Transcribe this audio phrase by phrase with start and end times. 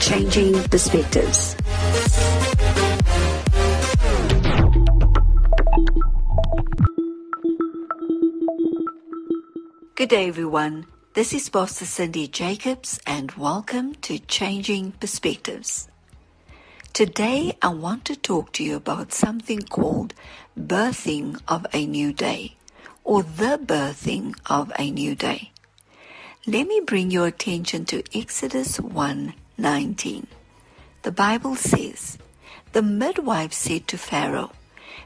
[0.00, 1.56] Changing perspectives.
[9.96, 10.86] Good day, everyone.
[11.14, 15.89] This is Pastor Cindy Jacobs, and welcome to Changing Perspectives.
[16.92, 20.12] Today, I want to talk to you about something called
[20.58, 22.56] birthing of a new day,
[23.04, 25.52] or the birthing of a new day.
[26.46, 30.26] Let me bring your attention to Exodus 1:19.
[31.02, 32.18] The Bible says,
[32.72, 34.52] "The midwife said to Pharaoh,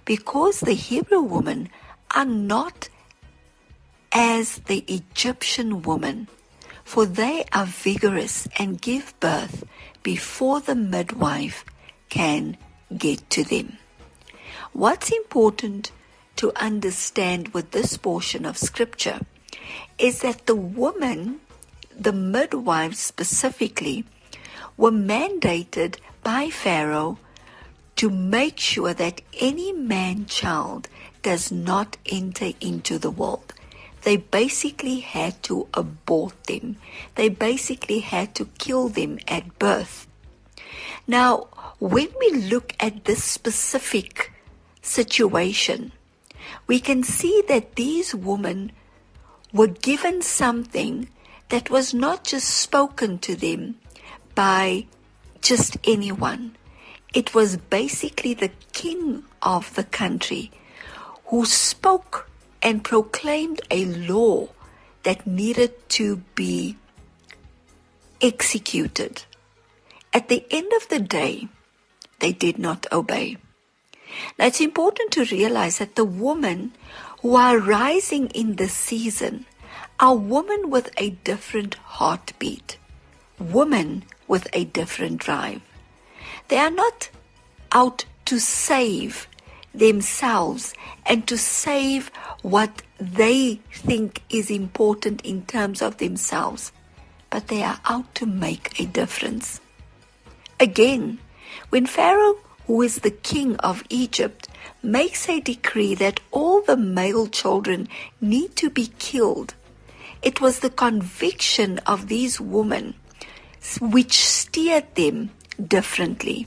[0.04, 1.68] because the Hebrew women
[2.10, 2.88] are not
[4.10, 6.28] as the Egyptian woman,
[6.82, 9.64] for they are vigorous and give birth
[10.02, 11.64] before the midwife
[12.14, 12.56] can
[13.04, 13.68] get to them.
[14.72, 15.90] What's important
[16.36, 19.20] to understand with this portion of scripture
[19.98, 21.40] is that the woman,
[22.06, 24.04] the midwives specifically,
[24.76, 27.18] were mandated by Pharaoh
[27.96, 30.88] to make sure that any man child
[31.22, 33.54] does not enter into the world
[34.04, 36.76] they basically had to abort them.
[37.14, 40.06] They basically had to kill them at birth.
[41.06, 44.32] Now, when we look at this specific
[44.82, 45.92] situation,
[46.66, 48.72] we can see that these women
[49.52, 51.08] were given something
[51.48, 53.76] that was not just spoken to them
[54.34, 54.86] by
[55.40, 56.56] just anyone.
[57.12, 60.50] It was basically the king of the country
[61.26, 62.28] who spoke
[62.62, 64.48] and proclaimed a law
[65.04, 66.76] that needed to be
[68.20, 69.24] executed.
[70.14, 71.48] At the end of the day,
[72.20, 73.36] they did not obey.
[74.38, 76.72] Now it's important to realize that the women
[77.20, 79.44] who are rising in this season
[79.98, 82.78] are women with a different heartbeat,
[83.40, 85.62] women with a different drive.
[86.46, 87.10] They are not
[87.72, 89.26] out to save
[89.74, 92.08] themselves and to save
[92.42, 96.70] what they think is important in terms of themselves,
[97.30, 99.60] but they are out to make a difference.
[100.60, 101.18] Again,
[101.70, 104.48] when Pharaoh, who is the king of Egypt,
[104.82, 107.88] makes a decree that all the male children
[108.20, 109.54] need to be killed,
[110.22, 112.94] it was the conviction of these women
[113.80, 115.30] which steered them
[115.62, 116.46] differently.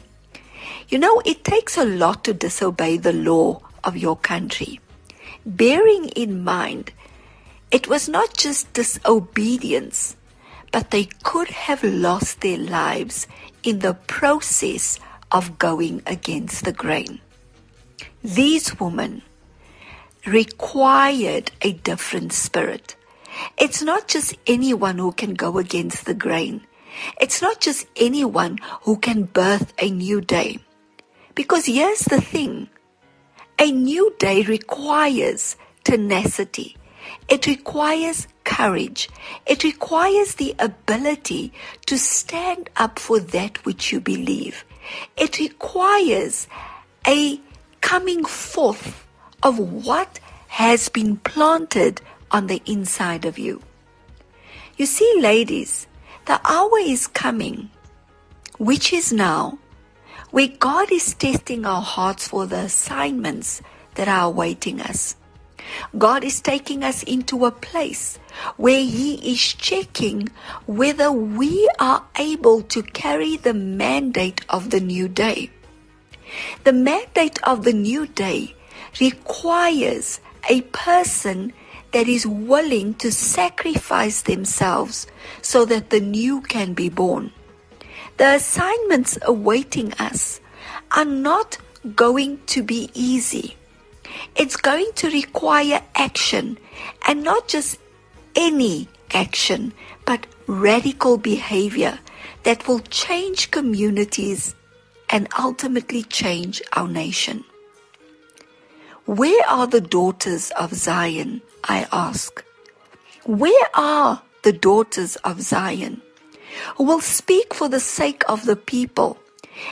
[0.89, 4.79] You know, it takes a lot to disobey the law of your country.
[5.45, 6.91] Bearing in mind,
[7.71, 10.15] it was not just disobedience,
[10.71, 13.27] but they could have lost their lives
[13.63, 14.99] in the process
[15.31, 17.19] of going against the grain.
[18.23, 19.21] These women
[20.25, 22.95] required a different spirit.
[23.57, 26.65] It's not just anyone who can go against the grain.
[27.21, 30.59] It's not just anyone who can birth a new day.
[31.35, 32.69] Because here's the thing
[33.59, 36.75] a new day requires tenacity,
[37.29, 39.09] it requires courage,
[39.45, 41.51] it requires the ability
[41.85, 44.63] to stand up for that which you believe,
[45.17, 46.47] it requires
[47.05, 47.39] a
[47.81, 49.05] coming forth
[49.43, 53.61] of what has been planted on the inside of you.
[54.77, 55.87] You see, ladies,
[56.25, 57.69] the hour is coming,
[58.57, 59.59] which is now,
[60.31, 63.61] where God is testing our hearts for the assignments
[63.95, 65.15] that are awaiting us.
[65.97, 68.19] God is taking us into a place
[68.57, 70.29] where He is checking
[70.65, 75.49] whether we are able to carry the mandate of the new day.
[76.63, 78.55] The mandate of the new day
[78.99, 80.19] requires
[80.49, 81.53] a person
[81.91, 85.07] that is willing to sacrifice themselves
[85.41, 87.31] so that the new can be born.
[88.17, 90.41] The assignments awaiting us
[90.91, 91.57] are not
[91.95, 93.56] going to be easy.
[94.35, 96.57] It's going to require action
[97.07, 97.79] and not just
[98.35, 99.73] any action,
[100.05, 101.99] but radical behavior
[102.43, 104.55] that will change communities
[105.09, 107.43] and ultimately change our nation.
[109.05, 111.41] Where are the daughters of Zion?
[111.63, 112.43] I ask.
[113.25, 116.01] Where are the daughters of Zion?
[116.75, 119.17] who will speak for the sake of the people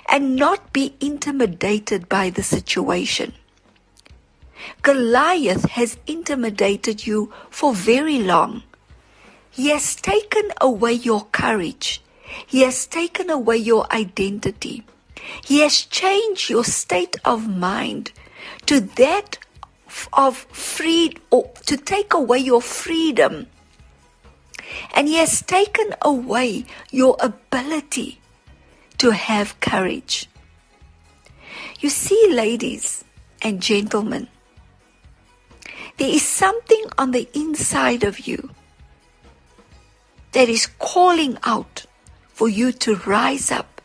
[0.09, 3.33] and not be intimidated by the situation.
[4.81, 8.63] Goliath has intimidated you for very long.
[9.51, 12.01] He has taken away your courage.
[12.45, 14.83] He has taken away your identity.
[15.43, 18.11] He has changed your state of mind
[18.65, 19.37] to that
[20.13, 23.47] of freed or to take away your freedom.
[24.93, 28.19] And he has taken away your ability
[28.97, 30.27] to have courage.
[31.79, 33.03] You see, ladies
[33.41, 34.27] and gentlemen,
[35.97, 38.49] there is something on the inside of you
[40.33, 41.85] that is calling out
[42.27, 43.81] for you to rise up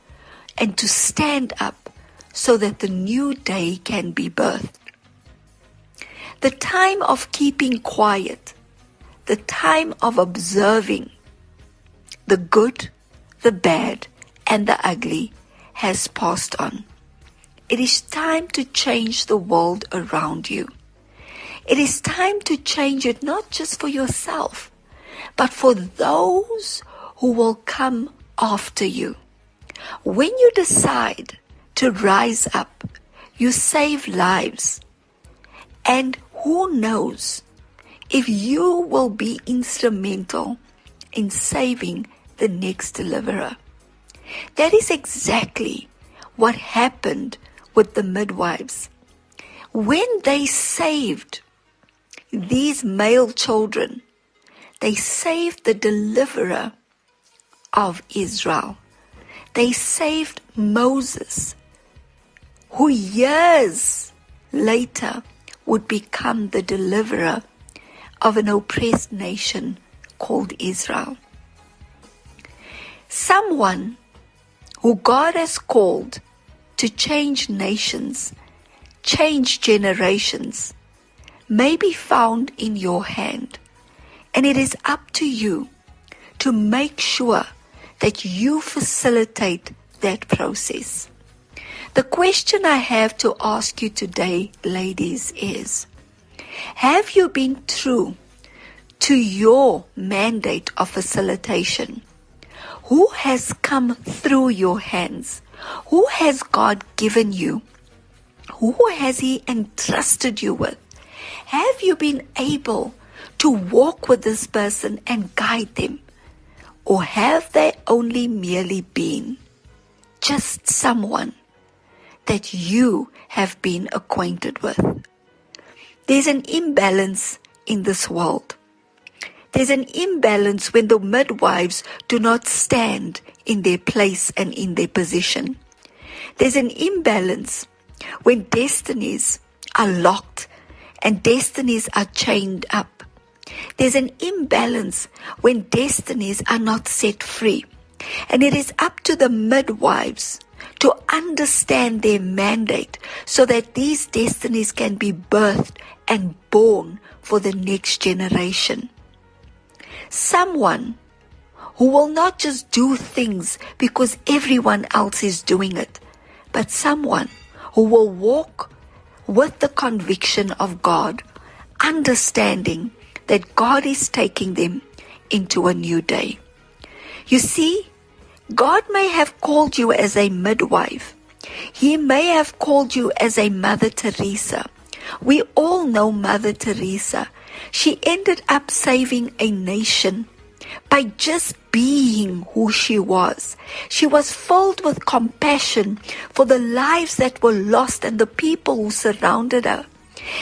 [0.59, 1.91] and to stand up
[2.33, 4.79] so that the new day can be birthed.
[6.41, 8.55] The time of keeping quiet,
[9.27, 11.11] the time of observing
[12.27, 12.91] the good,
[13.43, 14.09] the bad,
[14.47, 15.33] and the ugly
[15.75, 16.85] has passed on.
[17.69, 20.69] It is time to change the world around you.
[21.67, 24.71] It is time to change it not just for yourself,
[25.37, 26.83] but for those
[27.17, 29.17] who will come after you.
[30.03, 31.39] When you decide
[31.77, 32.85] to rise up,
[33.37, 34.81] you save lives.
[35.85, 37.43] And who knows
[38.11, 40.59] if you will be instrumental
[41.13, 42.07] in saving
[42.39, 43.57] the next deliverer.
[44.57, 45.89] That is exactly
[46.37, 47.39] what happened
[47.75, 48.89] with the midwives.
[49.73, 51.41] When they saved
[52.33, 54.03] these male children,
[54.81, 56.73] they saved the deliverer
[57.73, 58.79] of Israel.
[59.55, 61.55] They saved Moses,
[62.71, 64.13] who years
[64.53, 65.23] later
[65.67, 67.43] would become the deliverer
[68.23, 69.79] of an oppressed nation
[70.19, 71.17] called Israel.
[73.09, 73.97] Someone
[74.83, 76.21] who God has called
[76.77, 78.33] to change nations,
[79.03, 80.75] change generations,
[81.51, 83.59] may be found in your hand.
[84.33, 85.69] And it is up to you
[86.39, 87.45] to make sure
[87.99, 91.11] that you facilitate that process.
[91.95, 95.89] The question I have to ask you today, ladies, is
[96.77, 98.17] Have you been true
[99.01, 102.03] to your mandate of facilitation?
[102.85, 105.43] Who has come through your hands?
[105.89, 107.63] Who has God given you?
[108.55, 110.79] Who has He entrusted you with?
[111.47, 112.95] Have you been able
[113.39, 116.01] to walk with this person and guide them?
[116.85, 119.37] Or have they only merely been
[120.21, 121.35] just someone
[122.27, 124.81] that you have been acquainted with?
[126.07, 128.57] There's an imbalance in this world.
[129.53, 134.89] There's an imbalance when the midwives do not stand in their place and in their
[134.89, 135.57] position.
[136.39, 137.67] There's an imbalance
[138.23, 139.41] when destinies
[139.77, 140.49] are locked
[141.03, 143.05] and destinies are chained up.
[143.77, 145.07] There's an imbalance
[145.41, 147.65] when destinies are not set free.
[148.29, 150.41] And it is up to the midwives
[150.81, 155.77] to understand their mandate so that these destinies can be birthed
[156.09, 158.89] and born for the next generation.
[160.09, 160.99] Someone
[161.77, 166.01] who will not just do things because everyone else is doing it,
[166.53, 167.29] but someone
[167.75, 168.71] who will walk
[169.31, 171.23] with the conviction of God,
[171.79, 172.91] understanding
[173.29, 174.83] that God is taking them
[175.31, 176.41] into a new day.
[177.29, 177.87] You see,
[178.53, 181.15] God may have called you as a midwife.
[181.73, 184.69] He may have called you as a Mother Teresa.
[185.23, 187.29] We all know Mother Teresa.
[187.71, 190.27] She ended up saving a nation
[190.89, 193.57] by just being who she was.
[193.89, 195.97] She was filled with compassion
[196.31, 199.87] for the lives that were lost and the people who surrounded her.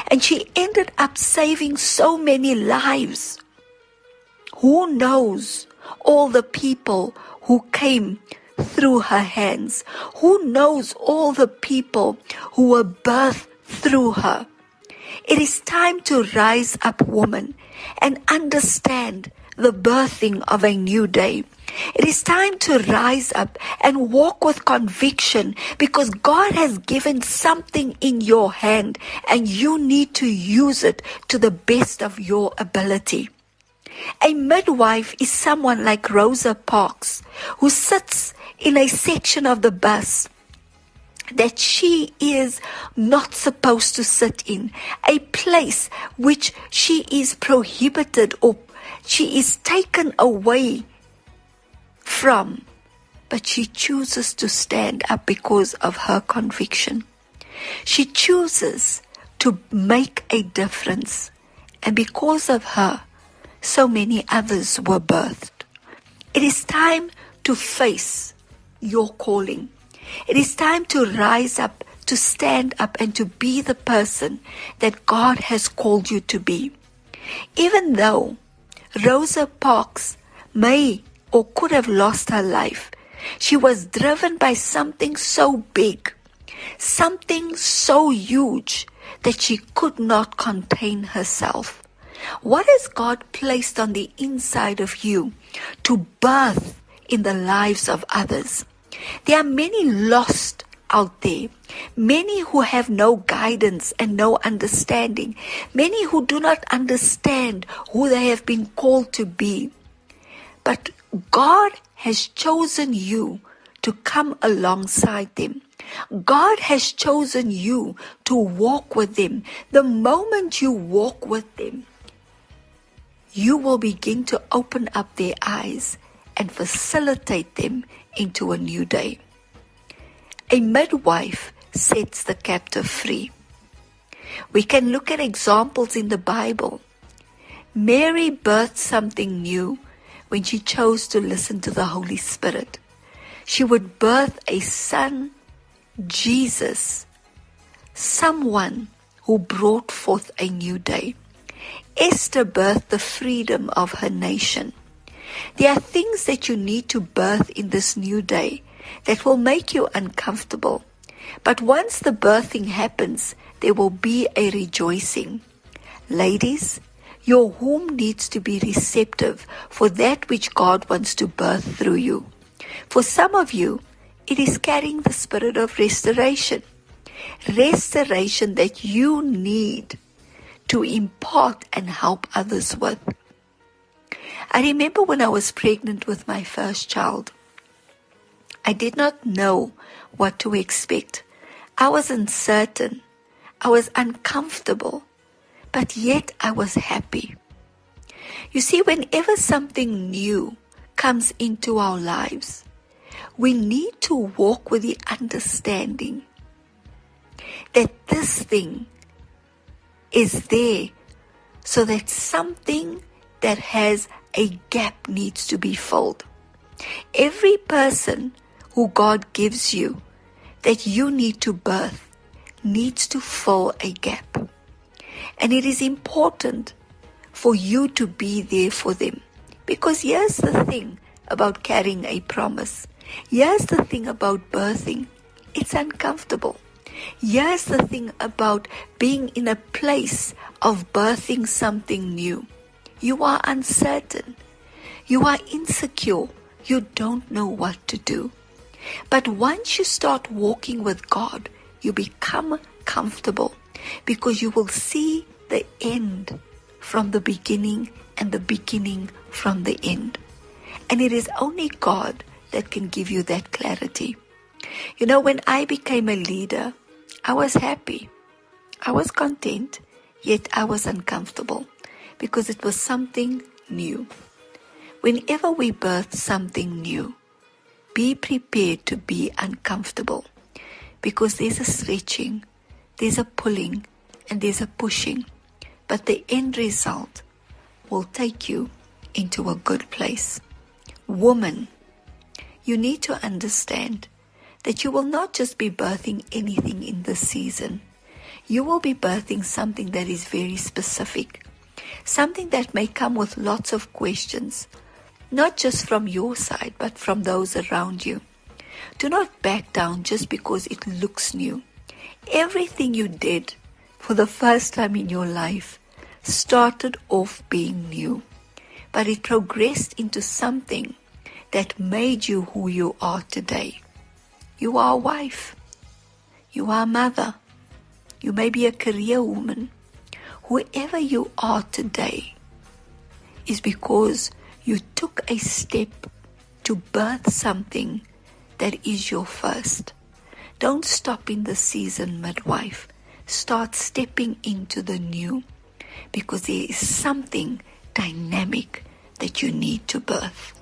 [0.08, 3.38] And she ended up saving so many lives.
[4.56, 5.66] Who knows
[6.00, 8.18] all the people who came
[8.58, 9.85] through her hands?
[10.16, 12.18] Who knows all the people
[12.52, 14.47] who were birthed through her?
[15.25, 17.54] It is time to rise up, woman,
[18.00, 21.44] and understand the birthing of a new day.
[21.94, 27.96] It is time to rise up and walk with conviction because God has given something
[28.00, 28.98] in your hand
[29.28, 33.28] and you need to use it to the best of your ability.
[34.22, 37.22] A midwife is someone like Rosa Parks
[37.58, 40.28] who sits in a section of the bus
[41.32, 42.60] that she is
[42.96, 44.70] not supposed to sit in,
[45.06, 48.54] a place which she is prohibited or
[49.08, 50.84] she is taken away
[51.98, 52.62] from,
[53.30, 57.04] but she chooses to stand up because of her conviction.
[57.86, 59.00] She chooses
[59.38, 61.30] to make a difference,
[61.82, 63.00] and because of her,
[63.62, 65.64] so many others were birthed.
[66.34, 67.10] It is time
[67.44, 68.34] to face
[68.80, 69.70] your calling.
[70.26, 74.40] It is time to rise up, to stand up, and to be the person
[74.80, 76.72] that God has called you to be.
[77.56, 78.36] Even though
[79.04, 80.16] Rosa Parks
[80.54, 82.90] may or could have lost her life,
[83.38, 86.12] she was driven by something so big,
[86.78, 88.87] something so huge
[89.23, 91.83] that she could not contain herself.
[92.42, 95.33] What has God placed on the inside of you
[95.85, 98.64] to birth in the lives of others?
[99.26, 101.49] There are many lost out there,
[101.97, 105.37] many who have no guidance and no understanding,
[105.75, 109.71] many who do not understand who they have been called to be.
[110.64, 110.90] But
[111.30, 113.40] God has chosen you
[113.83, 115.62] to come alongside them.
[116.25, 119.42] God has chosen you to walk with them.
[119.71, 121.87] The moment you walk with them,
[123.33, 125.97] you will begin to open up their eyes
[126.37, 127.85] and facilitate them
[128.16, 129.18] into a new day.
[130.50, 133.30] A midwife sets the captive free.
[134.50, 136.80] We can look at examples in the Bible.
[137.74, 139.78] Mary birthed something new
[140.28, 142.78] when she chose to listen to the Holy Spirit.
[143.44, 145.32] She would birth a son,
[146.06, 147.04] Jesus,
[147.92, 148.88] someone
[149.24, 151.14] who brought forth a new day.
[151.98, 154.72] Esther birthed the freedom of her nation.
[155.56, 158.62] There are things that you need to birth in this new day
[159.04, 160.85] that will make you uncomfortable.
[161.44, 165.40] But once the birthing happens, there will be a rejoicing.
[166.08, 166.80] Ladies,
[167.25, 172.26] your womb needs to be receptive for that which God wants to birth through you.
[172.88, 173.80] For some of you,
[174.26, 176.62] it is carrying the spirit of restoration.
[177.54, 179.99] Restoration that you need
[180.68, 182.99] to impart and help others with.
[184.50, 187.32] I remember when I was pregnant with my first child.
[188.64, 189.72] I did not know
[190.16, 191.22] what to expect.
[191.76, 193.02] I was uncertain.
[193.60, 195.04] I was uncomfortable,
[195.70, 197.36] but yet I was happy.
[198.52, 200.56] You see, whenever something new
[200.96, 202.64] comes into our lives,
[203.36, 206.22] we need to walk with the understanding
[207.74, 208.86] that this thing
[210.10, 210.88] is there
[211.64, 213.02] so that something
[213.40, 214.08] that has
[214.38, 216.23] a gap needs to be filled.
[217.12, 218.33] Every person
[218.75, 220.00] who God gives you
[220.62, 222.16] that you need to birth
[222.62, 224.49] needs to fill a gap.
[225.38, 226.73] And it is important
[227.33, 229.23] for you to be there for them.
[229.66, 232.87] Because here's the thing about carrying a promise.
[233.28, 235.09] Here's the thing about birthing.
[235.52, 236.61] It's uncomfortable.
[237.21, 238.68] Here's the thing about
[239.00, 242.47] being in a place of birthing something new.
[243.00, 244.34] You are uncertain.
[245.06, 246.26] You are insecure.
[246.64, 248.32] You don't know what to do.
[249.08, 251.48] But once you start walking with God,
[251.80, 253.54] you become comfortable
[254.04, 256.40] because you will see the end
[256.80, 260.18] from the beginning and the beginning from the end.
[260.90, 264.16] And it is only God that can give you that clarity.
[264.96, 266.74] You know, when I became a leader,
[267.24, 268.10] I was happy.
[268.82, 269.80] I was content,
[270.22, 271.66] yet I was uncomfortable
[272.18, 274.06] because it was something new.
[275.00, 277.14] Whenever we birth something new,
[277.94, 280.25] be prepared to be uncomfortable
[281.00, 282.44] because there's a stretching,
[282.98, 283.87] there's a pulling,
[284.28, 285.25] and there's a pushing.
[285.87, 287.22] But the end result
[287.88, 288.70] will take you
[289.14, 290.40] into a good place.
[291.06, 291.68] Woman,
[292.64, 294.08] you need to understand
[294.64, 297.80] that you will not just be birthing anything in this season.
[298.46, 301.46] You will be birthing something that is very specific,
[302.08, 304.66] something that may come with lots of questions,
[305.30, 308.20] not just from your side, but from those around you.
[308.98, 311.62] Do not back down just because it looks new.
[312.32, 313.54] Everything you did
[313.98, 315.78] for the first time in your life
[316.22, 318.22] started off being new,
[318.90, 320.94] but it progressed into something
[321.52, 323.80] that made you who you are today.
[324.58, 325.54] You are a wife.
[326.52, 327.34] You are a mother.
[328.20, 329.70] You may be a career woman.
[330.48, 332.32] Whoever you are today
[333.46, 334.30] is because
[334.64, 336.06] you took a step
[336.64, 338.00] to birth something
[338.56, 339.92] that is your first.
[340.58, 342.88] Don't stop in the season, midwife.
[343.26, 345.42] Start stepping into the new
[346.12, 347.60] because there is something
[347.92, 348.84] dynamic
[349.20, 350.58] that you need to birth.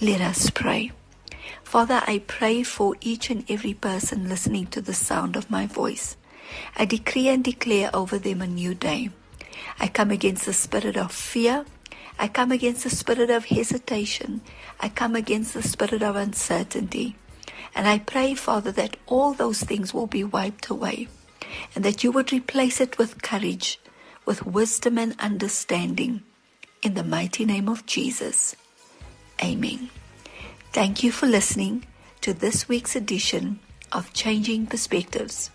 [0.00, 0.90] Let us pray.
[1.62, 6.16] Father, I pray for each and every person listening to the sound of my voice.
[6.76, 9.10] I decree and declare over them a new day.
[9.80, 11.64] I come against the spirit of fear.
[12.18, 14.42] I come against the spirit of hesitation.
[14.78, 17.16] I come against the spirit of uncertainty.
[17.74, 21.08] And I pray, Father, that all those things will be wiped away
[21.74, 23.80] and that you would replace it with courage,
[24.26, 26.22] with wisdom and understanding.
[26.82, 28.56] In the mighty name of Jesus.
[29.42, 29.90] Amen.
[30.72, 31.86] Thank you for listening
[32.20, 33.60] to this week's edition
[33.92, 35.50] of Changing Perspectives.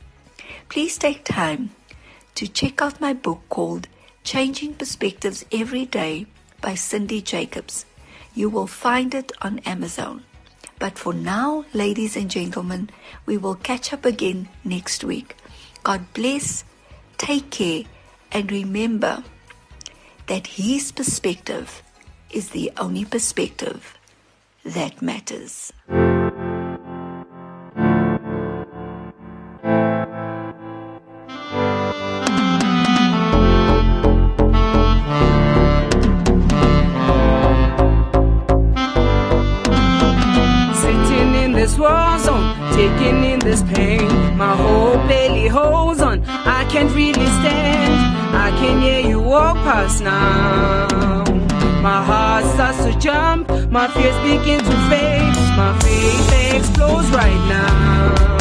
[0.70, 1.72] Please take time
[2.36, 3.88] to check out my book called
[4.26, 6.26] Changing Perspectives Every Day
[6.60, 7.86] by Cindy Jacobs.
[8.34, 10.24] You will find it on Amazon.
[10.80, 12.90] But for now, ladies and gentlemen,
[13.28, 15.36] we will catch up again next week.
[15.84, 16.64] God bless,
[17.20, 17.84] take care,
[18.32, 19.24] and remember
[20.26, 21.84] that His perspective
[22.32, 23.96] is the only perspective
[24.64, 25.72] that matters.
[49.86, 51.24] Past now.
[51.82, 55.36] My heart starts to jump, my fears begin to fade.
[55.56, 58.35] My faith explodes right now.